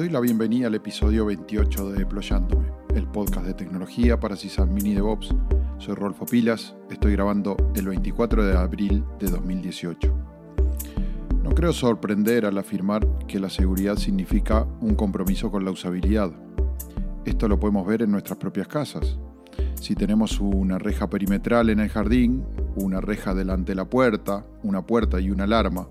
doy 0.00 0.08
la 0.08 0.20
bienvenida 0.20 0.68
al 0.68 0.74
episodio 0.74 1.26
28 1.26 1.90
de 1.90 1.98
Deployándome, 1.98 2.72
el 2.94 3.06
podcast 3.06 3.44
de 3.44 3.52
tecnología 3.52 4.18
para 4.18 4.34
Sysadmin 4.34 4.86
y 4.86 4.94
DevOps. 4.94 5.34
Soy 5.76 5.94
Rolfo 5.94 6.24
Pilas, 6.24 6.74
estoy 6.90 7.12
grabando 7.12 7.54
el 7.74 7.86
24 7.86 8.46
de 8.46 8.56
abril 8.56 9.04
de 9.18 9.26
2018. 9.30 10.10
No 11.42 11.50
creo 11.50 11.74
sorprender 11.74 12.46
al 12.46 12.56
afirmar 12.56 13.06
que 13.28 13.38
la 13.38 13.50
seguridad 13.50 13.96
significa 13.96 14.66
un 14.80 14.94
compromiso 14.94 15.50
con 15.50 15.66
la 15.66 15.70
usabilidad. 15.70 16.32
Esto 17.26 17.46
lo 17.46 17.60
podemos 17.60 17.86
ver 17.86 18.00
en 18.00 18.10
nuestras 18.10 18.38
propias 18.38 18.68
casas. 18.68 19.18
Si 19.74 19.94
tenemos 19.94 20.40
una 20.40 20.78
reja 20.78 21.10
perimetral 21.10 21.68
en 21.68 21.78
el 21.78 21.90
jardín, 21.90 22.42
una 22.74 23.02
reja 23.02 23.34
delante 23.34 23.72
de 23.72 23.76
la 23.76 23.90
puerta, 23.90 24.46
una 24.62 24.80
puerta 24.80 25.20
y 25.20 25.30
una 25.30 25.44
alarma, 25.44 25.88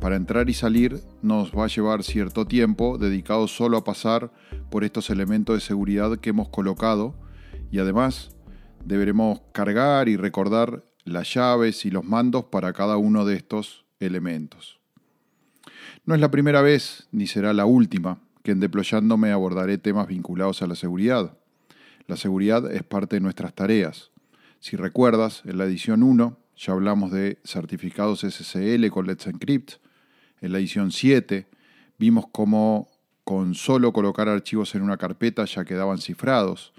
para 0.00 0.16
entrar 0.16 0.48
y 0.48 0.54
salir 0.54 1.00
nos 1.22 1.52
va 1.52 1.64
a 1.64 1.68
llevar 1.68 2.02
cierto 2.02 2.46
tiempo 2.46 2.96
dedicado 2.96 3.46
solo 3.46 3.76
a 3.76 3.84
pasar 3.84 4.32
por 4.70 4.82
estos 4.82 5.10
elementos 5.10 5.54
de 5.54 5.60
seguridad 5.60 6.18
que 6.18 6.30
hemos 6.30 6.48
colocado 6.48 7.14
y 7.70 7.78
además 7.78 8.30
deberemos 8.84 9.42
cargar 9.52 10.08
y 10.08 10.16
recordar 10.16 10.84
las 11.04 11.34
llaves 11.34 11.84
y 11.84 11.90
los 11.90 12.04
mandos 12.04 12.44
para 12.46 12.72
cada 12.72 12.96
uno 12.96 13.24
de 13.26 13.36
estos 13.36 13.84
elementos. 14.00 14.80
No 16.06 16.14
es 16.14 16.20
la 16.20 16.30
primera 16.30 16.62
vez 16.62 17.08
ni 17.12 17.26
será 17.26 17.52
la 17.52 17.66
última 17.66 18.18
que 18.42 18.52
en 18.52 18.60
Deployándome 18.60 19.32
abordaré 19.32 19.76
temas 19.76 20.06
vinculados 20.08 20.62
a 20.62 20.66
la 20.66 20.76
seguridad. 20.76 21.36
La 22.06 22.16
seguridad 22.16 22.72
es 22.72 22.82
parte 22.82 23.16
de 23.16 23.20
nuestras 23.20 23.54
tareas. 23.54 24.10
Si 24.60 24.76
recuerdas, 24.76 25.42
en 25.44 25.58
la 25.58 25.64
edición 25.64 26.02
1 26.02 26.38
ya 26.56 26.72
hablamos 26.72 27.10
de 27.10 27.38
certificados 27.44 28.20
SSL 28.20 28.88
con 28.90 29.06
Let's 29.06 29.26
Encrypt, 29.26 29.74
en 30.40 30.52
la 30.52 30.58
edición 30.58 30.90
7 30.90 31.46
vimos 31.98 32.26
cómo 32.32 32.88
con 33.24 33.54
solo 33.54 33.92
colocar 33.92 34.28
archivos 34.28 34.74
en 34.74 34.82
una 34.82 34.96
carpeta 34.96 35.44
ya 35.44 35.64
quedaban 35.64 35.98
cifrados. 35.98 36.72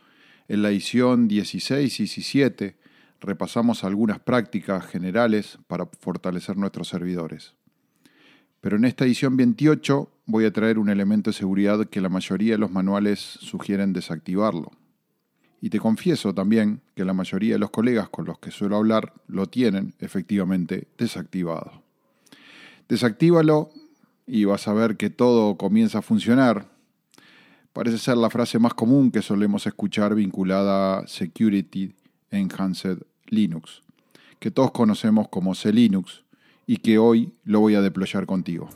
En 0.47 0.61
la 0.61 0.69
edición 0.69 1.27
16 1.27 1.99
y 1.99 2.03
17 2.03 2.77
repasamos 3.21 3.83
algunas 3.83 4.19
prácticas 4.19 4.85
generales 4.85 5.59
para 5.67 5.85
fortalecer 5.85 6.57
nuestros 6.57 6.87
servidores. 6.87 7.53
Pero 8.59 8.77
en 8.77 8.85
esta 8.85 9.05
edición 9.05 9.37
28 9.37 10.11
voy 10.25 10.45
a 10.45 10.51
traer 10.51 10.77
un 10.77 10.89
elemento 10.89 11.29
de 11.29 11.37
seguridad 11.37 11.87
que 11.87 12.01
la 12.01 12.09
mayoría 12.09 12.53
de 12.53 12.59
los 12.59 12.71
manuales 12.71 13.19
sugieren 13.19 13.93
desactivarlo. 13.93 14.71
Y 15.61 15.69
te 15.69 15.79
confieso 15.79 16.33
también 16.33 16.81
que 16.95 17.05
la 17.05 17.13
mayoría 17.13 17.53
de 17.53 17.59
los 17.59 17.69
colegas 17.69 18.09
con 18.09 18.25
los 18.25 18.39
que 18.39 18.49
suelo 18.49 18.77
hablar 18.77 19.13
lo 19.27 19.45
tienen 19.45 19.93
efectivamente 19.99 20.87
desactivado. 20.97 21.80
Desactívalo 22.91 23.71
y 24.27 24.43
vas 24.43 24.67
a 24.67 24.73
ver 24.73 24.97
que 24.97 25.09
todo 25.09 25.55
comienza 25.55 25.99
a 25.99 26.01
funcionar. 26.01 26.67
Parece 27.71 27.97
ser 27.97 28.17
la 28.17 28.29
frase 28.29 28.59
más 28.59 28.73
común 28.73 29.11
que 29.11 29.21
solemos 29.21 29.65
escuchar 29.65 30.13
vinculada 30.13 30.97
a 30.97 31.07
Security 31.07 31.95
Enhanced 32.31 32.97
Linux, 33.27 33.81
que 34.39 34.51
todos 34.51 34.71
conocemos 34.71 35.29
como 35.29 35.55
C-Linux 35.55 36.25
y 36.67 36.79
que 36.79 36.97
hoy 36.97 37.31
lo 37.45 37.61
voy 37.61 37.75
a 37.75 37.81
deployar 37.81 38.25
contigo. 38.25 38.67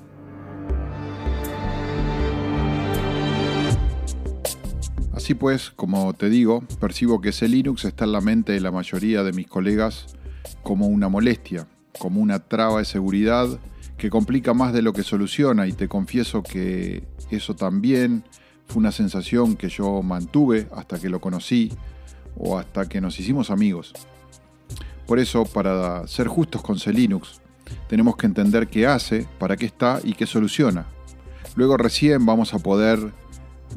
Así 5.11 5.33
pues, 5.33 5.71
como 5.71 6.13
te 6.13 6.29
digo, 6.29 6.63
percibo 6.79 7.19
que 7.19 7.33
C-Linux 7.33 7.83
está 7.83 8.05
en 8.05 8.13
la 8.13 8.21
mente 8.21 8.53
de 8.53 8.61
la 8.61 8.71
mayoría 8.71 9.23
de 9.23 9.33
mis 9.33 9.47
colegas 9.47 10.15
como 10.63 10.87
una 10.87 11.09
molestia, 11.09 11.67
como 11.99 12.21
una 12.21 12.39
traba 12.39 12.79
de 12.79 12.85
seguridad 12.85 13.59
que 13.97 14.09
complica 14.09 14.53
más 14.53 14.73
de 14.73 14.81
lo 14.81 14.93
que 14.93 15.03
soluciona 15.03 15.67
y 15.67 15.73
te 15.73 15.87
confieso 15.87 16.43
que 16.43 17.03
eso 17.29 17.55
también 17.55 18.23
fue 18.67 18.79
una 18.79 18.91
sensación 18.91 19.55
que 19.55 19.69
yo 19.69 20.01
mantuve 20.01 20.67
hasta 20.75 20.99
que 20.99 21.09
lo 21.09 21.21
conocí 21.21 21.71
o 22.37 22.57
hasta 22.57 22.87
que 22.87 23.01
nos 23.01 23.19
hicimos 23.19 23.49
amigos. 23.49 23.93
Por 25.05 25.19
eso, 25.19 25.45
para 25.45 26.07
ser 26.07 26.27
justos 26.27 26.61
con 26.61 26.79
C-Linux, 26.79 27.39
tenemos 27.87 28.17
que 28.17 28.25
entender 28.25 28.67
qué 28.67 28.87
hace, 28.87 29.27
para 29.39 29.55
qué 29.55 29.65
está 29.65 29.99
y 30.03 30.13
qué 30.13 30.25
soluciona. 30.25 30.87
Luego 31.55 31.77
recién 31.77 32.25
vamos 32.25 32.53
a 32.53 32.59
poder 32.59 33.13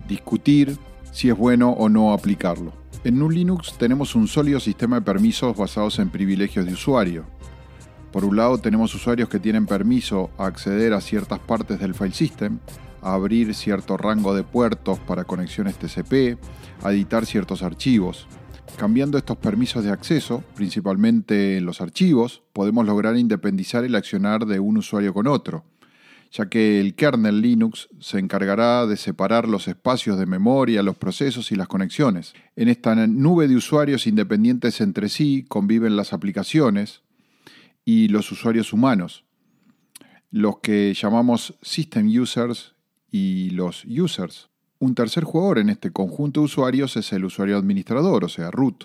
discutir 0.08 0.76
si 1.12 1.28
es 1.28 1.36
bueno 1.36 1.70
o 1.70 1.88
no 1.88 2.12
aplicarlo. 2.12 2.72
En 3.04 3.22
un 3.22 3.32
Linux 3.32 3.76
tenemos 3.78 4.14
un 4.14 4.26
sólido 4.26 4.58
sistema 4.58 4.96
de 4.96 5.02
permisos 5.02 5.56
basados 5.56 5.98
en 5.98 6.10
privilegios 6.10 6.66
de 6.66 6.72
usuario. 6.72 7.24
Por 8.12 8.24
un 8.24 8.36
lado 8.36 8.56
tenemos 8.56 8.94
usuarios 8.94 9.28
que 9.28 9.38
tienen 9.38 9.66
permiso 9.66 10.30
a 10.38 10.46
acceder 10.46 10.94
a 10.94 11.00
ciertas 11.00 11.38
partes 11.40 11.78
del 11.78 11.94
file 11.94 12.14
system, 12.14 12.58
a 13.02 13.12
abrir 13.12 13.54
cierto 13.54 13.98
rango 13.98 14.34
de 14.34 14.44
puertos 14.44 14.98
para 15.00 15.24
conexiones 15.24 15.76
TCP, 15.76 16.38
a 16.82 16.92
editar 16.92 17.26
ciertos 17.26 17.62
archivos. 17.62 18.26
Cambiando 18.76 19.18
estos 19.18 19.36
permisos 19.36 19.84
de 19.84 19.90
acceso, 19.90 20.42
principalmente 20.54 21.58
en 21.58 21.66
los 21.66 21.80
archivos, 21.80 22.42
podemos 22.52 22.86
lograr 22.86 23.16
independizar 23.16 23.84
el 23.84 23.94
accionar 23.94 24.46
de 24.46 24.58
un 24.58 24.78
usuario 24.78 25.12
con 25.12 25.26
otro, 25.26 25.64
ya 26.30 26.48
que 26.48 26.80
el 26.80 26.94
kernel 26.94 27.42
Linux 27.42 27.88
se 28.00 28.18
encargará 28.18 28.86
de 28.86 28.96
separar 28.96 29.48
los 29.48 29.68
espacios 29.68 30.18
de 30.18 30.26
memoria, 30.26 30.82
los 30.82 30.96
procesos 30.96 31.52
y 31.52 31.56
las 31.56 31.68
conexiones. 31.68 32.32
En 32.56 32.68
esta 32.68 32.94
nube 32.94 33.48
de 33.48 33.56
usuarios 33.56 34.06
independientes 34.06 34.80
entre 34.80 35.08
sí 35.08 35.44
conviven 35.48 35.96
las 35.96 36.12
aplicaciones, 36.12 37.02
y 37.88 38.08
los 38.08 38.30
usuarios 38.30 38.74
humanos, 38.74 39.24
los 40.30 40.58
que 40.58 40.92
llamamos 40.92 41.54
system 41.62 42.06
users 42.06 42.74
y 43.10 43.48
los 43.52 43.86
users. 43.86 44.50
Un 44.78 44.94
tercer 44.94 45.24
jugador 45.24 45.58
en 45.58 45.70
este 45.70 45.90
conjunto 45.90 46.40
de 46.40 46.44
usuarios 46.44 46.98
es 46.98 47.10
el 47.14 47.24
usuario 47.24 47.56
administrador, 47.56 48.26
o 48.26 48.28
sea, 48.28 48.50
root. 48.50 48.84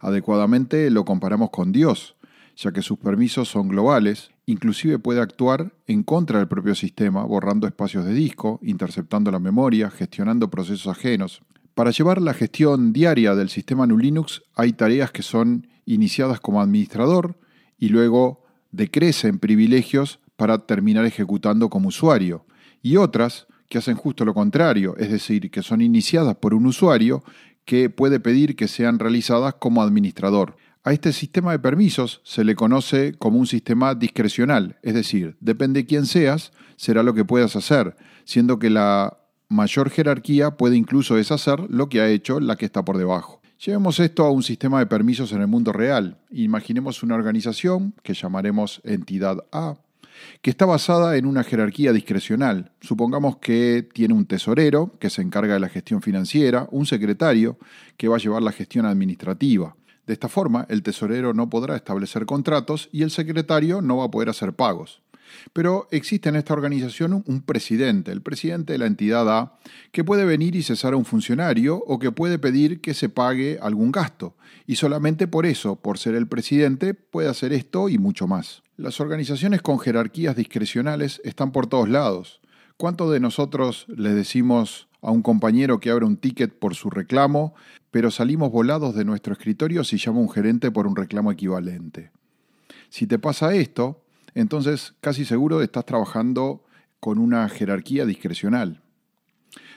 Adecuadamente 0.00 0.90
lo 0.90 1.04
comparamos 1.04 1.50
con 1.50 1.70
Dios, 1.70 2.16
ya 2.56 2.72
que 2.72 2.82
sus 2.82 2.98
permisos 2.98 3.48
son 3.48 3.68
globales, 3.68 4.32
inclusive 4.46 4.98
puede 4.98 5.20
actuar 5.20 5.72
en 5.86 6.02
contra 6.02 6.40
del 6.40 6.48
propio 6.48 6.74
sistema, 6.74 7.22
borrando 7.22 7.68
espacios 7.68 8.04
de 8.04 8.12
disco, 8.12 8.58
interceptando 8.60 9.30
la 9.30 9.38
memoria, 9.38 9.88
gestionando 9.88 10.50
procesos 10.50 10.88
ajenos. 10.88 11.42
Para 11.74 11.92
llevar 11.92 12.20
la 12.20 12.34
gestión 12.34 12.92
diaria 12.92 13.36
del 13.36 13.50
sistema 13.50 13.86
GNU 13.86 13.98
Linux 13.98 14.42
hay 14.56 14.72
tareas 14.72 15.12
que 15.12 15.22
son 15.22 15.68
iniciadas 15.86 16.40
como 16.40 16.60
administrador 16.60 17.36
y 17.82 17.88
luego 17.88 18.44
decrecen 18.70 19.40
privilegios 19.40 20.20
para 20.36 20.66
terminar 20.66 21.04
ejecutando 21.04 21.68
como 21.68 21.88
usuario, 21.88 22.46
y 22.80 22.96
otras 22.96 23.48
que 23.68 23.78
hacen 23.78 23.96
justo 23.96 24.24
lo 24.24 24.34
contrario, 24.34 24.94
es 24.98 25.10
decir, 25.10 25.50
que 25.50 25.64
son 25.64 25.80
iniciadas 25.80 26.36
por 26.36 26.54
un 26.54 26.66
usuario 26.66 27.24
que 27.64 27.90
puede 27.90 28.20
pedir 28.20 28.54
que 28.54 28.68
sean 28.68 29.00
realizadas 29.00 29.54
como 29.54 29.82
administrador. 29.82 30.54
A 30.84 30.92
este 30.92 31.12
sistema 31.12 31.50
de 31.50 31.58
permisos 31.58 32.20
se 32.22 32.44
le 32.44 32.54
conoce 32.54 33.14
como 33.18 33.40
un 33.40 33.48
sistema 33.48 33.96
discrecional, 33.96 34.78
es 34.82 34.94
decir, 34.94 35.36
depende 35.40 35.80
de 35.80 35.86
quién 35.86 36.06
seas, 36.06 36.52
será 36.76 37.02
lo 37.02 37.14
que 37.14 37.24
puedas 37.24 37.56
hacer, 37.56 37.96
siendo 38.22 38.60
que 38.60 38.70
la 38.70 39.18
mayor 39.48 39.90
jerarquía 39.90 40.52
puede 40.52 40.76
incluso 40.76 41.16
deshacer 41.16 41.58
lo 41.68 41.88
que 41.88 42.00
ha 42.00 42.08
hecho 42.08 42.38
la 42.38 42.54
que 42.54 42.66
está 42.66 42.84
por 42.84 42.96
debajo. 42.96 43.41
Llevemos 43.64 44.00
esto 44.00 44.24
a 44.24 44.32
un 44.32 44.42
sistema 44.42 44.80
de 44.80 44.86
permisos 44.86 45.30
en 45.30 45.40
el 45.40 45.46
mundo 45.46 45.72
real. 45.72 46.18
Imaginemos 46.32 47.04
una 47.04 47.14
organización 47.14 47.94
que 48.02 48.12
llamaremos 48.12 48.80
entidad 48.82 49.44
A, 49.52 49.76
que 50.40 50.50
está 50.50 50.66
basada 50.66 51.16
en 51.16 51.26
una 51.26 51.44
jerarquía 51.44 51.92
discrecional. 51.92 52.72
Supongamos 52.80 53.36
que 53.36 53.88
tiene 53.94 54.14
un 54.14 54.26
tesorero 54.26 54.98
que 54.98 55.10
se 55.10 55.22
encarga 55.22 55.54
de 55.54 55.60
la 55.60 55.68
gestión 55.68 56.02
financiera, 56.02 56.66
un 56.72 56.86
secretario 56.86 57.56
que 57.96 58.08
va 58.08 58.16
a 58.16 58.18
llevar 58.18 58.42
la 58.42 58.50
gestión 58.50 58.84
administrativa. 58.84 59.76
De 60.08 60.12
esta 60.12 60.28
forma, 60.28 60.66
el 60.68 60.82
tesorero 60.82 61.32
no 61.32 61.48
podrá 61.48 61.76
establecer 61.76 62.26
contratos 62.26 62.88
y 62.90 63.02
el 63.02 63.12
secretario 63.12 63.80
no 63.80 63.98
va 63.98 64.06
a 64.06 64.10
poder 64.10 64.28
hacer 64.28 64.54
pagos. 64.54 65.02
Pero 65.52 65.88
existe 65.90 66.28
en 66.28 66.36
esta 66.36 66.54
organización 66.54 67.22
un 67.26 67.42
presidente, 67.42 68.12
el 68.12 68.22
presidente 68.22 68.72
de 68.72 68.78
la 68.78 68.86
entidad 68.86 69.28
A, 69.28 69.58
que 69.90 70.04
puede 70.04 70.24
venir 70.24 70.56
y 70.56 70.62
cesar 70.62 70.94
a 70.94 70.96
un 70.96 71.04
funcionario 71.04 71.76
o 71.86 71.98
que 71.98 72.12
puede 72.12 72.38
pedir 72.38 72.80
que 72.80 72.94
se 72.94 73.08
pague 73.08 73.58
algún 73.60 73.92
gasto. 73.92 74.36
Y 74.66 74.76
solamente 74.76 75.26
por 75.26 75.46
eso, 75.46 75.76
por 75.76 75.98
ser 75.98 76.14
el 76.14 76.28
presidente, 76.28 76.94
puede 76.94 77.28
hacer 77.28 77.52
esto 77.52 77.88
y 77.88 77.98
mucho 77.98 78.26
más. 78.26 78.62
Las 78.76 79.00
organizaciones 79.00 79.62
con 79.62 79.78
jerarquías 79.78 80.36
discrecionales 80.36 81.20
están 81.24 81.52
por 81.52 81.66
todos 81.66 81.88
lados. 81.88 82.40
¿Cuántos 82.76 83.12
de 83.12 83.20
nosotros 83.20 83.86
le 83.88 84.14
decimos 84.14 84.88
a 85.02 85.10
un 85.10 85.22
compañero 85.22 85.78
que 85.78 85.90
abre 85.90 86.04
un 86.04 86.16
ticket 86.16 86.58
por 86.58 86.74
su 86.74 86.90
reclamo, 86.90 87.54
pero 87.90 88.10
salimos 88.10 88.50
volados 88.50 88.94
de 88.94 89.04
nuestro 89.04 89.34
escritorio 89.34 89.84
si 89.84 89.98
llama 89.98 90.20
un 90.20 90.30
gerente 90.30 90.70
por 90.70 90.86
un 90.86 90.96
reclamo 90.96 91.30
equivalente? 91.30 92.10
Si 92.88 93.06
te 93.06 93.18
pasa 93.18 93.54
esto, 93.54 94.01
entonces 94.34 94.94
casi 95.00 95.24
seguro 95.24 95.62
estás 95.62 95.84
trabajando 95.84 96.64
con 97.00 97.18
una 97.18 97.48
jerarquía 97.48 98.06
discrecional. 98.06 98.82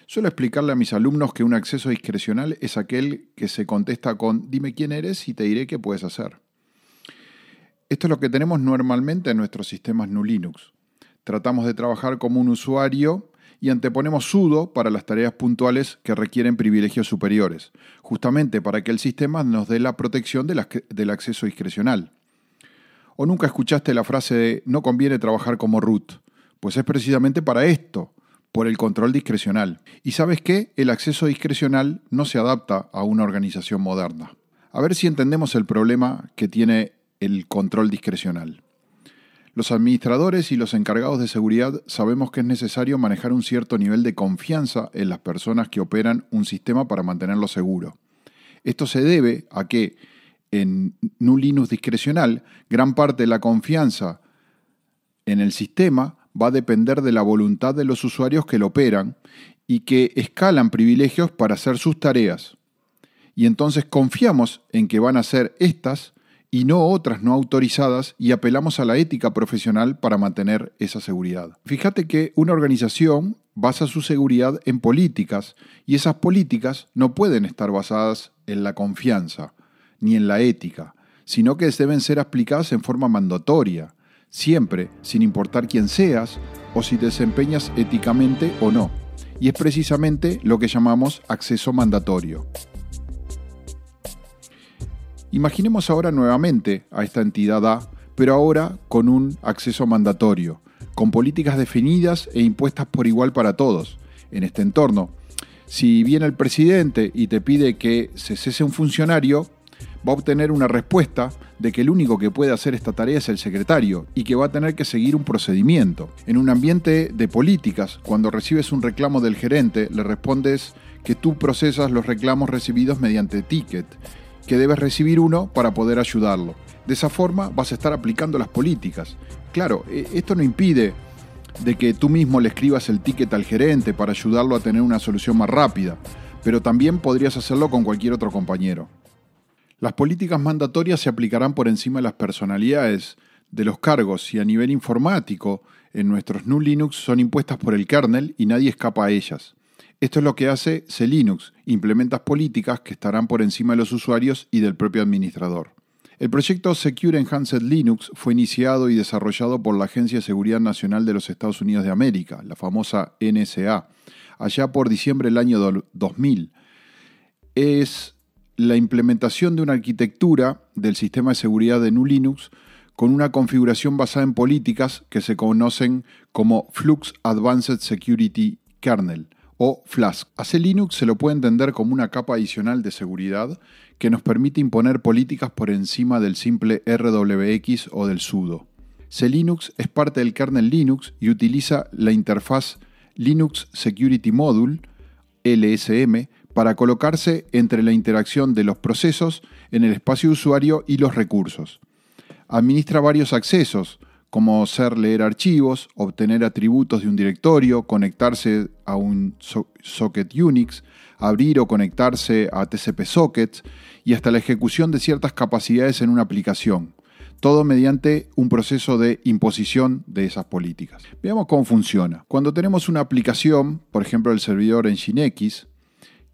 Suelo 0.07 0.27
explicarle 0.27 0.71
a 0.71 0.75
mis 0.75 0.93
alumnos 0.93 1.33
que 1.33 1.43
un 1.43 1.53
acceso 1.53 1.89
discrecional 1.89 2.57
es 2.61 2.77
aquel 2.77 3.31
que 3.35 3.47
se 3.47 3.65
contesta 3.65 4.15
con 4.15 4.51
dime 4.51 4.75
quién 4.75 4.91
eres 4.91 5.27
y 5.27 5.33
te 5.33 5.45
diré 5.45 5.65
qué 5.65 5.79
puedes 5.79 6.03
hacer. 6.03 6.39
Esto 7.89 8.07
es 8.07 8.09
lo 8.09 8.19
que 8.19 8.29
tenemos 8.29 8.59
normalmente 8.59 9.31
en 9.31 9.37
nuestros 9.37 9.67
sistemas 9.67 10.09
GNU 10.09 10.23
Linux. 10.23 10.73
Tratamos 11.23 11.65
de 11.65 11.73
trabajar 11.73 12.19
como 12.19 12.39
un 12.39 12.49
usuario 12.49 13.31
y 13.59 13.69
anteponemos 13.69 14.29
sudo 14.29 14.73
para 14.73 14.91
las 14.91 15.05
tareas 15.05 15.33
puntuales 15.33 15.97
que 16.03 16.13
requieren 16.13 16.57
privilegios 16.57 17.07
superiores, 17.07 17.71
justamente 18.01 18.61
para 18.61 18.83
que 18.83 18.91
el 18.91 18.99
sistema 18.99 19.43
nos 19.43 19.67
dé 19.67 19.79
la 19.79 19.97
protección 19.97 20.45
del 20.45 21.09
acceso 21.09 21.45
discrecional. 21.47 22.11
¿O 23.15 23.25
nunca 23.25 23.47
escuchaste 23.47 23.93
la 23.93 24.03
frase 24.03 24.35
de 24.35 24.63
no 24.65 24.81
conviene 24.81 25.19
trabajar 25.19 25.57
como 25.57 25.79
root? 25.79 26.13
Pues 26.59 26.77
es 26.77 26.83
precisamente 26.83 27.41
para 27.41 27.65
esto, 27.65 28.13
por 28.51 28.67
el 28.67 28.77
control 28.77 29.11
discrecional. 29.11 29.81
¿Y 30.03 30.11
sabes 30.11 30.41
qué? 30.41 30.73
El 30.75 30.89
acceso 30.89 31.25
discrecional 31.25 32.01
no 32.09 32.25
se 32.25 32.39
adapta 32.39 32.89
a 32.91 33.03
una 33.03 33.23
organización 33.23 33.81
moderna. 33.81 34.35
A 34.71 34.81
ver 34.81 34.95
si 34.95 35.07
entendemos 35.07 35.55
el 35.55 35.65
problema 35.65 36.31
que 36.35 36.47
tiene 36.47 36.93
el 37.19 37.47
control 37.47 37.89
discrecional. 37.89 38.63
Los 39.53 39.71
administradores 39.71 40.51
y 40.51 40.57
los 40.57 40.73
encargados 40.73 41.17
de 41.17 41.29
seguridad 41.29 41.81
sabemos 41.87 42.29
que 42.29 42.41
es 42.41 42.45
necesario 42.45 42.97
manejar 42.97 43.31
un 43.31 43.41
cierto 43.41 43.77
nivel 43.77 44.03
de 44.03 44.13
confianza 44.13 44.89
en 44.93 45.07
las 45.07 45.19
personas 45.19 45.69
que 45.69 45.79
operan 45.79 46.25
un 46.29 46.43
sistema 46.43 46.89
para 46.89 47.03
mantenerlo 47.03 47.47
seguro. 47.47 47.97
Esto 48.65 48.85
se 48.85 49.01
debe 49.01 49.47
a 49.51 49.69
que 49.69 49.95
en 50.51 50.95
un 51.19 51.41
Linux 51.41 51.69
discrecional, 51.69 52.43
gran 52.69 52.95
parte 52.95 53.23
de 53.23 53.27
la 53.27 53.39
confianza 53.39 54.21
en 55.25 55.39
el 55.39 55.51
sistema 55.51 56.17
va 56.39 56.47
a 56.47 56.51
depender 56.51 57.01
de 57.01 57.11
la 57.11 57.21
voluntad 57.21 57.73
de 57.73 57.85
los 57.85 58.03
usuarios 58.03 58.45
que 58.45 58.59
lo 58.59 58.67
operan 58.67 59.15
y 59.67 59.81
que 59.81 60.11
escalan 60.15 60.69
privilegios 60.69 61.31
para 61.31 61.55
hacer 61.55 61.77
sus 61.77 61.99
tareas. 61.99 62.57
Y 63.35 63.45
entonces 63.45 63.85
confiamos 63.85 64.61
en 64.71 64.87
que 64.87 64.99
van 64.99 65.17
a 65.17 65.23
ser 65.23 65.55
estas 65.59 66.13
y 66.51 66.63
no 66.63 66.85
otras 66.87 67.21
no 67.21 67.33
autorizadas 67.33 68.15
y 68.17 68.31
apelamos 68.31 68.79
a 68.79 68.85
la 68.85 68.97
ética 68.97 69.33
profesional 69.33 69.99
para 69.99 70.17
mantener 70.17 70.73
esa 70.79 71.01
seguridad. 71.01 71.57
Fíjate 71.65 72.07
que 72.07 72.31
una 72.35 72.53
organización 72.53 73.37
basa 73.55 73.87
su 73.87 74.01
seguridad 74.01 74.59
en 74.65 74.79
políticas 74.79 75.55
y 75.85 75.95
esas 75.95 76.15
políticas 76.15 76.87
no 76.93 77.15
pueden 77.15 77.45
estar 77.45 77.71
basadas 77.71 78.31
en 78.47 78.63
la 78.63 78.73
confianza 78.73 79.54
ni 79.99 80.15
en 80.15 80.27
la 80.27 80.39
ética, 80.39 80.95
sino 81.25 81.57
que 81.57 81.69
deben 81.69 82.01
ser 82.01 82.19
aplicadas 82.19 82.71
en 82.71 82.81
forma 82.81 83.07
mandatoria, 83.07 83.95
siempre, 84.29 84.89
sin 85.01 85.21
importar 85.21 85.67
quién 85.67 85.87
seas 85.87 86.39
o 86.73 86.83
si 86.83 86.97
desempeñas 86.97 87.71
éticamente 87.75 88.53
o 88.61 88.71
no. 88.71 88.91
Y 89.39 89.47
es 89.47 89.53
precisamente 89.53 90.39
lo 90.43 90.59
que 90.59 90.67
llamamos 90.67 91.21
acceso 91.27 91.73
mandatorio. 91.73 92.45
Imaginemos 95.31 95.89
ahora 95.89 96.11
nuevamente 96.11 96.85
a 96.91 97.03
esta 97.03 97.21
entidad 97.21 97.65
A, 97.65 97.89
pero 98.15 98.33
ahora 98.33 98.77
con 98.87 99.09
un 99.09 99.37
acceso 99.41 99.85
mandatorio, 99.85 100.61
con 100.93 101.11
políticas 101.11 101.57
definidas 101.57 102.29
e 102.33 102.41
impuestas 102.41 102.85
por 102.85 103.07
igual 103.07 103.33
para 103.33 103.57
todos. 103.57 103.97
En 104.31 104.43
este 104.43 104.61
entorno, 104.61 105.09
si 105.65 106.03
viene 106.03 106.25
el 106.25 106.33
presidente 106.33 107.11
y 107.13 107.27
te 107.27 107.41
pide 107.41 107.77
que 107.77 108.11
se 108.15 108.37
cese 108.37 108.63
un 108.63 108.71
funcionario, 108.71 109.49
va 110.07 110.11
a 110.11 110.15
obtener 110.15 110.51
una 110.51 110.67
respuesta 110.67 111.31
de 111.59 111.71
que 111.71 111.81
el 111.81 111.89
único 111.89 112.17
que 112.17 112.31
puede 112.31 112.51
hacer 112.51 112.75
esta 112.75 112.93
tarea 112.93 113.17
es 113.17 113.29
el 113.29 113.37
secretario 113.37 114.05
y 114.13 114.23
que 114.23 114.35
va 114.35 114.45
a 114.45 114.51
tener 114.51 114.75
que 114.75 114.85
seguir 114.85 115.15
un 115.15 115.23
procedimiento. 115.23 116.09
En 116.27 116.37
un 116.37 116.49
ambiente 116.49 117.09
de 117.13 117.27
políticas, 117.27 117.99
cuando 118.03 118.29
recibes 118.29 118.71
un 118.71 118.81
reclamo 118.81 119.21
del 119.21 119.35
gerente, 119.35 119.89
le 119.91 120.03
respondes 120.03 120.73
que 121.03 121.15
tú 121.15 121.35
procesas 121.35 121.91
los 121.91 122.05
reclamos 122.05 122.49
recibidos 122.49 122.99
mediante 122.99 123.41
ticket 123.41 123.85
que 124.45 124.57
debes 124.57 124.77
recibir 124.77 125.19
uno 125.19 125.47
para 125.53 125.73
poder 125.73 125.99
ayudarlo. 125.99 126.55
De 126.85 126.93
esa 126.93 127.09
forma 127.09 127.49
vas 127.49 127.71
a 127.71 127.75
estar 127.75 127.93
aplicando 127.93 128.37
las 128.37 128.47
políticas. 128.47 129.17
Claro, 129.51 129.85
e, 129.89 130.07
esto 130.13 130.35
no 130.35 130.43
impide 130.43 130.93
de 131.63 131.75
que 131.75 131.93
tú 131.93 132.09
mismo 132.09 132.39
le 132.39 132.49
escribas 132.49 132.89
el 132.89 132.99
ticket 132.99 133.33
al 133.33 133.45
gerente 133.45 133.93
para 133.93 134.11
ayudarlo 134.11 134.55
a 134.55 134.59
tener 134.59 134.81
una 134.81 134.99
solución 134.99 135.37
más 135.37 135.49
rápida, 135.49 135.97
pero 136.43 136.61
también 136.61 136.99
podrías 136.99 137.37
hacerlo 137.37 137.69
con 137.69 137.83
cualquier 137.83 138.13
otro 138.13 138.29
compañero. 138.29 138.87
Las 139.85 139.93
políticas 139.93 140.39
mandatorias 140.39 140.99
se 140.99 141.09
aplicarán 141.09 141.53
por 141.53 141.67
encima 141.67 141.99
de 141.99 142.03
las 142.05 142.13
personalidades 142.13 143.17
de 143.51 143.65
los 143.65 143.77
cargos 143.77 144.33
y 144.33 144.39
a 144.39 144.43
nivel 144.43 144.71
informático 144.71 145.61
en 145.93 146.07
nuestros 146.07 146.43
GNU 146.43 146.59
Linux 146.59 146.95
son 146.95 147.19
impuestas 147.19 147.59
por 147.59 147.75
el 147.75 147.85
kernel 147.85 148.33
y 148.39 148.47
nadie 148.47 148.69
escapa 148.69 149.05
a 149.05 149.11
ellas. 149.11 149.53
Esto 149.99 150.17
es 150.17 150.23
lo 150.23 150.35
que 150.35 150.47
hace 150.47 150.85
C-Linux, 150.87 151.53
implementas 151.67 152.21
políticas 152.21 152.79
que 152.79 152.93
estarán 152.93 153.27
por 153.27 153.43
encima 153.43 153.73
de 153.73 153.77
los 153.77 153.91
usuarios 153.91 154.47
y 154.49 154.61
del 154.61 154.75
propio 154.75 155.03
administrador. 155.03 155.69
El 156.17 156.31
proyecto 156.31 156.73
Secure 156.73 157.19
Enhanced 157.19 157.61
Linux 157.61 158.09
fue 158.15 158.33
iniciado 158.33 158.89
y 158.89 158.95
desarrollado 158.95 159.61
por 159.61 159.77
la 159.77 159.85
Agencia 159.85 160.17
de 160.17 160.23
Seguridad 160.23 160.61
Nacional 160.61 161.05
de 161.05 161.13
los 161.13 161.29
Estados 161.29 161.61
Unidos 161.61 161.83
de 161.83 161.91
América, 161.91 162.41
la 162.43 162.55
famosa 162.55 163.13
NSA, 163.21 163.87
allá 164.39 164.71
por 164.71 164.89
diciembre 164.89 165.29
del 165.29 165.37
año 165.37 165.59
2000. 165.93 166.51
Es 167.53 168.14
la 168.57 168.75
implementación 168.75 169.55
de 169.55 169.61
una 169.61 169.73
arquitectura 169.73 170.61
del 170.75 170.95
sistema 170.95 171.31
de 171.31 171.35
seguridad 171.35 171.81
de 171.81 171.91
GNU 171.91 172.05
Linux 172.05 172.51
con 172.95 173.13
una 173.13 173.31
configuración 173.31 173.97
basada 173.97 174.23
en 174.23 174.33
políticas 174.33 175.03
que 175.09 175.21
se 175.21 175.35
conocen 175.35 176.05
como 176.31 176.67
Flux 176.71 177.13
Advanced 177.23 177.79
Security 177.79 178.59
Kernel, 178.79 179.27
o 179.57 179.83
Flask. 179.85 180.27
A 180.37 180.43
C-Linux 180.43 180.95
se 180.95 181.05
lo 181.05 181.15
puede 181.15 181.35
entender 181.35 181.71
como 181.71 181.93
una 181.93 182.09
capa 182.09 182.35
adicional 182.35 182.81
de 182.81 182.91
seguridad 182.91 183.59
que 183.97 184.09
nos 184.09 184.21
permite 184.21 184.59
imponer 184.59 185.01
políticas 185.01 185.51
por 185.51 185.69
encima 185.69 186.19
del 186.19 186.35
simple 186.35 186.83
RWX 186.85 187.89
o 187.91 188.07
del 188.07 188.19
sudo. 188.19 188.67
C-Linux 189.09 189.73
es 189.77 189.87
parte 189.87 190.19
del 190.19 190.33
kernel 190.33 190.69
Linux 190.69 191.13
y 191.19 191.29
utiliza 191.29 191.87
la 191.93 192.11
interfaz 192.11 192.79
Linux 193.15 193.67
Security 193.71 194.31
Module, 194.31 194.81
LSM, 195.43 196.27
para 196.55 196.75
colocarse 196.75 197.45
entre 197.51 197.83
la 197.83 197.91
interacción 197.91 198.53
de 198.53 198.63
los 198.63 198.77
procesos 198.77 199.43
en 199.71 199.83
el 199.83 199.91
espacio 199.91 200.31
usuario 200.31 200.85
y 200.87 200.95
los 200.95 201.13
recursos. 201.13 201.81
Administra 202.47 203.01
varios 203.01 203.33
accesos, 203.33 203.99
como 204.29 204.65
ser 204.65 204.97
leer 204.97 205.21
archivos, 205.21 205.89
obtener 205.95 206.45
atributos 206.45 207.01
de 207.01 207.09
un 207.09 207.17
directorio, 207.17 207.83
conectarse 207.83 208.69
a 208.85 208.95
un 208.95 209.35
socket 209.81 210.33
Unix, 210.33 210.85
abrir 211.17 211.59
o 211.59 211.67
conectarse 211.67 212.49
a 212.53 212.65
TCP 212.65 213.03
sockets 213.03 213.61
y 214.05 214.13
hasta 214.13 214.31
la 214.31 214.37
ejecución 214.37 214.91
de 214.91 214.99
ciertas 214.99 215.33
capacidades 215.33 216.01
en 216.01 216.09
una 216.09 216.21
aplicación. 216.21 216.93
Todo 217.41 217.65
mediante 217.65 218.29
un 218.37 218.47
proceso 218.47 218.97
de 218.97 219.19
imposición 219.25 220.05
de 220.07 220.23
esas 220.23 220.45
políticas. 220.45 221.03
Veamos 221.21 221.47
cómo 221.47 221.65
funciona. 221.65 222.23
Cuando 222.29 222.53
tenemos 222.53 222.87
una 222.87 223.01
aplicación, 223.01 223.81
por 223.91 224.03
ejemplo 224.03 224.31
el 224.31 224.39
servidor 224.39 224.89
NGINX, 224.89 225.67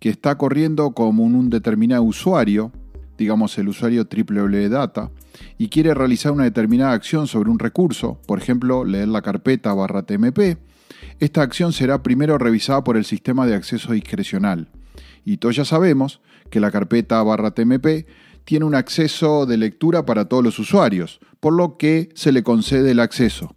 que 0.01 0.09
está 0.09 0.35
corriendo 0.35 0.91
como 0.91 1.23
un 1.23 1.51
determinado 1.51 2.01
usuario, 2.01 2.71
digamos 3.19 3.55
el 3.59 3.69
usuario 3.69 4.07
www.data, 4.09 5.11
y 5.59 5.69
quiere 5.69 5.93
realizar 5.93 6.31
una 6.31 6.43
determinada 6.43 6.93
acción 6.93 7.27
sobre 7.27 7.51
un 7.51 7.59
recurso, 7.59 8.19
por 8.25 8.39
ejemplo, 8.39 8.83
leer 8.83 9.09
la 9.09 9.21
carpeta 9.21 9.71
barra 9.75 10.01
TMP, 10.01 10.57
esta 11.19 11.43
acción 11.43 11.71
será 11.71 12.01
primero 12.01 12.39
revisada 12.39 12.83
por 12.83 12.97
el 12.97 13.05
sistema 13.05 13.45
de 13.45 13.53
acceso 13.53 13.93
discrecional. 13.93 14.69
Y 15.23 15.37
todos 15.37 15.55
ya 15.55 15.65
sabemos 15.65 16.19
que 16.49 16.59
la 16.59 16.71
carpeta 16.71 17.21
barra 17.21 17.51
TMP 17.51 18.07
tiene 18.43 18.65
un 18.65 18.73
acceso 18.73 19.45
de 19.45 19.57
lectura 19.57 20.03
para 20.03 20.25
todos 20.25 20.43
los 20.43 20.57
usuarios, 20.57 21.19
por 21.39 21.53
lo 21.53 21.77
que 21.77 22.09
se 22.15 22.31
le 22.31 22.41
concede 22.41 22.89
el 22.89 22.99
acceso 22.99 23.55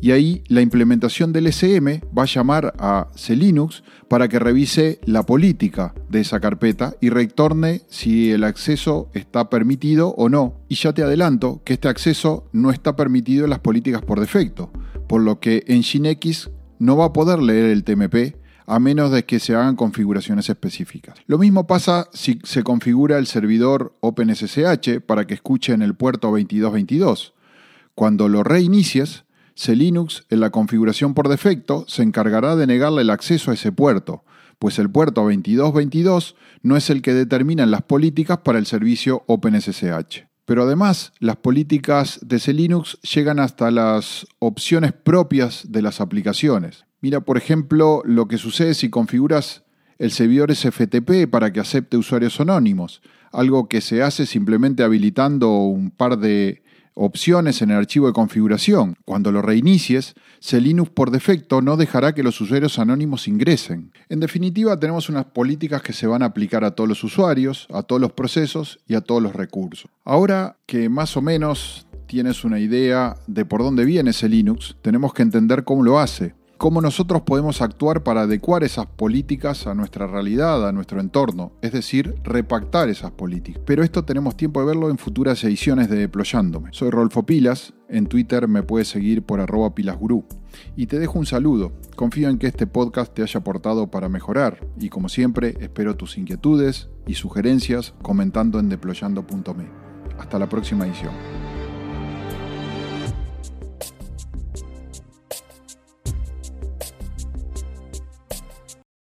y 0.00 0.12
ahí 0.12 0.42
la 0.48 0.62
implementación 0.62 1.32
del 1.32 1.46
SM 1.46 2.02
va 2.16 2.22
a 2.22 2.26
llamar 2.26 2.74
a 2.78 3.08
C-Linux 3.14 3.84
para 4.08 4.28
que 4.28 4.38
revise 4.38 5.00
la 5.04 5.24
política 5.24 5.94
de 6.08 6.20
esa 6.20 6.40
carpeta 6.40 6.94
y 7.00 7.10
retorne 7.10 7.82
si 7.88 8.30
el 8.30 8.44
acceso 8.44 9.10
está 9.14 9.50
permitido 9.50 10.14
o 10.16 10.28
no. 10.28 10.60
Y 10.68 10.76
ya 10.76 10.92
te 10.92 11.02
adelanto 11.02 11.62
que 11.64 11.74
este 11.74 11.88
acceso 11.88 12.48
no 12.52 12.70
está 12.70 12.96
permitido 12.96 13.44
en 13.44 13.50
las 13.50 13.60
políticas 13.60 14.02
por 14.02 14.20
defecto, 14.20 14.70
por 15.06 15.20
lo 15.20 15.38
que 15.38 15.64
en 15.66 15.80
Nginx 15.80 16.50
no 16.78 16.96
va 16.96 17.06
a 17.06 17.12
poder 17.12 17.40
leer 17.40 17.66
el 17.66 17.84
TMP 17.84 18.36
a 18.66 18.78
menos 18.78 19.10
de 19.10 19.24
que 19.24 19.40
se 19.40 19.54
hagan 19.54 19.74
configuraciones 19.74 20.48
específicas. 20.48 21.16
Lo 21.26 21.38
mismo 21.38 21.66
pasa 21.66 22.08
si 22.12 22.38
se 22.44 22.62
configura 22.62 23.18
el 23.18 23.26
servidor 23.26 23.96
OpenSSH 24.00 25.00
para 25.04 25.26
que 25.26 25.34
escuche 25.34 25.72
en 25.72 25.82
el 25.82 25.94
puerto 25.94 26.28
2222. 26.28 27.34
Cuando 27.96 28.28
lo 28.28 28.44
reinicies, 28.44 29.24
C-Linux, 29.54 30.24
en 30.30 30.40
la 30.40 30.50
configuración 30.50 31.14
por 31.14 31.28
defecto, 31.28 31.84
se 31.88 32.02
encargará 32.02 32.56
de 32.56 32.66
negarle 32.66 33.02
el 33.02 33.10
acceso 33.10 33.50
a 33.50 33.54
ese 33.54 33.72
puerto, 33.72 34.24
pues 34.58 34.78
el 34.78 34.90
puerto 34.90 35.22
2222 35.22 36.36
no 36.62 36.76
es 36.76 36.90
el 36.90 37.02
que 37.02 37.14
determina 37.14 37.64
las 37.66 37.82
políticas 37.82 38.38
para 38.38 38.58
el 38.58 38.66
servicio 38.66 39.24
OpenSSH. 39.26 40.26
Pero 40.44 40.64
además, 40.64 41.12
las 41.20 41.36
políticas 41.36 42.18
de 42.22 42.38
C-Linux 42.38 42.98
llegan 43.02 43.38
hasta 43.38 43.70
las 43.70 44.26
opciones 44.38 44.92
propias 44.92 45.70
de 45.70 45.80
las 45.80 46.00
aplicaciones. 46.00 46.84
Mira, 47.00 47.20
por 47.20 47.38
ejemplo, 47.38 48.02
lo 48.04 48.28
que 48.28 48.36
sucede 48.36 48.74
si 48.74 48.90
configuras 48.90 49.62
el 49.98 50.10
servidor 50.10 50.54
SFTP 50.54 51.30
para 51.30 51.52
que 51.52 51.60
acepte 51.60 51.96
usuarios 51.96 52.40
anónimos, 52.40 53.00
algo 53.32 53.68
que 53.68 53.80
se 53.80 54.02
hace 54.02 54.26
simplemente 54.26 54.82
habilitando 54.82 55.50
un 55.50 55.90
par 55.90 56.18
de 56.18 56.62
opciones 56.94 57.62
en 57.62 57.70
el 57.70 57.76
archivo 57.76 58.06
de 58.06 58.12
configuración. 58.12 58.96
Cuando 59.04 59.32
lo 59.32 59.42
reinicies, 59.42 60.14
Selinux 60.40 60.90
por 60.90 61.10
defecto 61.10 61.62
no 61.62 61.76
dejará 61.76 62.14
que 62.14 62.22
los 62.22 62.40
usuarios 62.40 62.78
anónimos 62.78 63.28
ingresen. 63.28 63.92
En 64.08 64.20
definitiva, 64.20 64.78
tenemos 64.78 65.08
unas 65.08 65.26
políticas 65.26 65.82
que 65.82 65.92
se 65.92 66.06
van 66.06 66.22
a 66.22 66.26
aplicar 66.26 66.64
a 66.64 66.72
todos 66.72 66.88
los 66.88 67.04
usuarios, 67.04 67.66
a 67.72 67.82
todos 67.82 68.00
los 68.00 68.12
procesos 68.12 68.80
y 68.86 68.94
a 68.94 69.00
todos 69.00 69.22
los 69.22 69.34
recursos. 69.34 69.90
Ahora 70.04 70.56
que 70.66 70.88
más 70.88 71.16
o 71.16 71.22
menos 71.22 71.86
tienes 72.06 72.44
una 72.44 72.58
idea 72.58 73.16
de 73.26 73.44
por 73.44 73.62
dónde 73.62 73.84
viene 73.84 74.10
ese 74.10 74.28
Linux, 74.28 74.76
tenemos 74.82 75.14
que 75.14 75.22
entender 75.22 75.64
cómo 75.64 75.82
lo 75.82 76.00
hace 76.00 76.34
cómo 76.60 76.82
nosotros 76.82 77.22
podemos 77.22 77.62
actuar 77.62 78.02
para 78.02 78.20
adecuar 78.20 78.64
esas 78.64 78.84
políticas 78.84 79.66
a 79.66 79.74
nuestra 79.74 80.06
realidad, 80.06 80.68
a 80.68 80.72
nuestro 80.72 81.00
entorno, 81.00 81.52
es 81.62 81.72
decir, 81.72 82.16
repactar 82.22 82.90
esas 82.90 83.12
políticas. 83.12 83.62
Pero 83.64 83.82
esto 83.82 84.04
tenemos 84.04 84.36
tiempo 84.36 84.60
de 84.60 84.66
verlo 84.66 84.90
en 84.90 84.98
futuras 84.98 85.42
ediciones 85.42 85.88
de 85.88 85.96
Deployándome. 85.96 86.68
Soy 86.74 86.90
Rolfo 86.90 87.24
Pilas, 87.24 87.72
en 87.88 88.08
Twitter 88.08 88.46
me 88.46 88.62
puedes 88.62 88.88
seguir 88.88 89.22
por 89.22 89.40
arroba 89.40 89.74
pilasgurú. 89.74 90.26
Y 90.76 90.86
te 90.86 90.98
dejo 90.98 91.18
un 91.18 91.24
saludo, 91.24 91.72
confío 91.96 92.28
en 92.28 92.36
que 92.36 92.48
este 92.48 92.66
podcast 92.66 93.14
te 93.14 93.22
haya 93.22 93.40
aportado 93.40 93.90
para 93.90 94.10
mejorar 94.10 94.60
y 94.78 94.90
como 94.90 95.08
siempre 95.08 95.56
espero 95.60 95.96
tus 95.96 96.18
inquietudes 96.18 96.90
y 97.06 97.14
sugerencias 97.14 97.94
comentando 98.02 98.58
en 98.58 98.68
deployando.me. 98.68 99.66
Hasta 100.18 100.38
la 100.38 100.50
próxima 100.50 100.86
edición. 100.86 101.49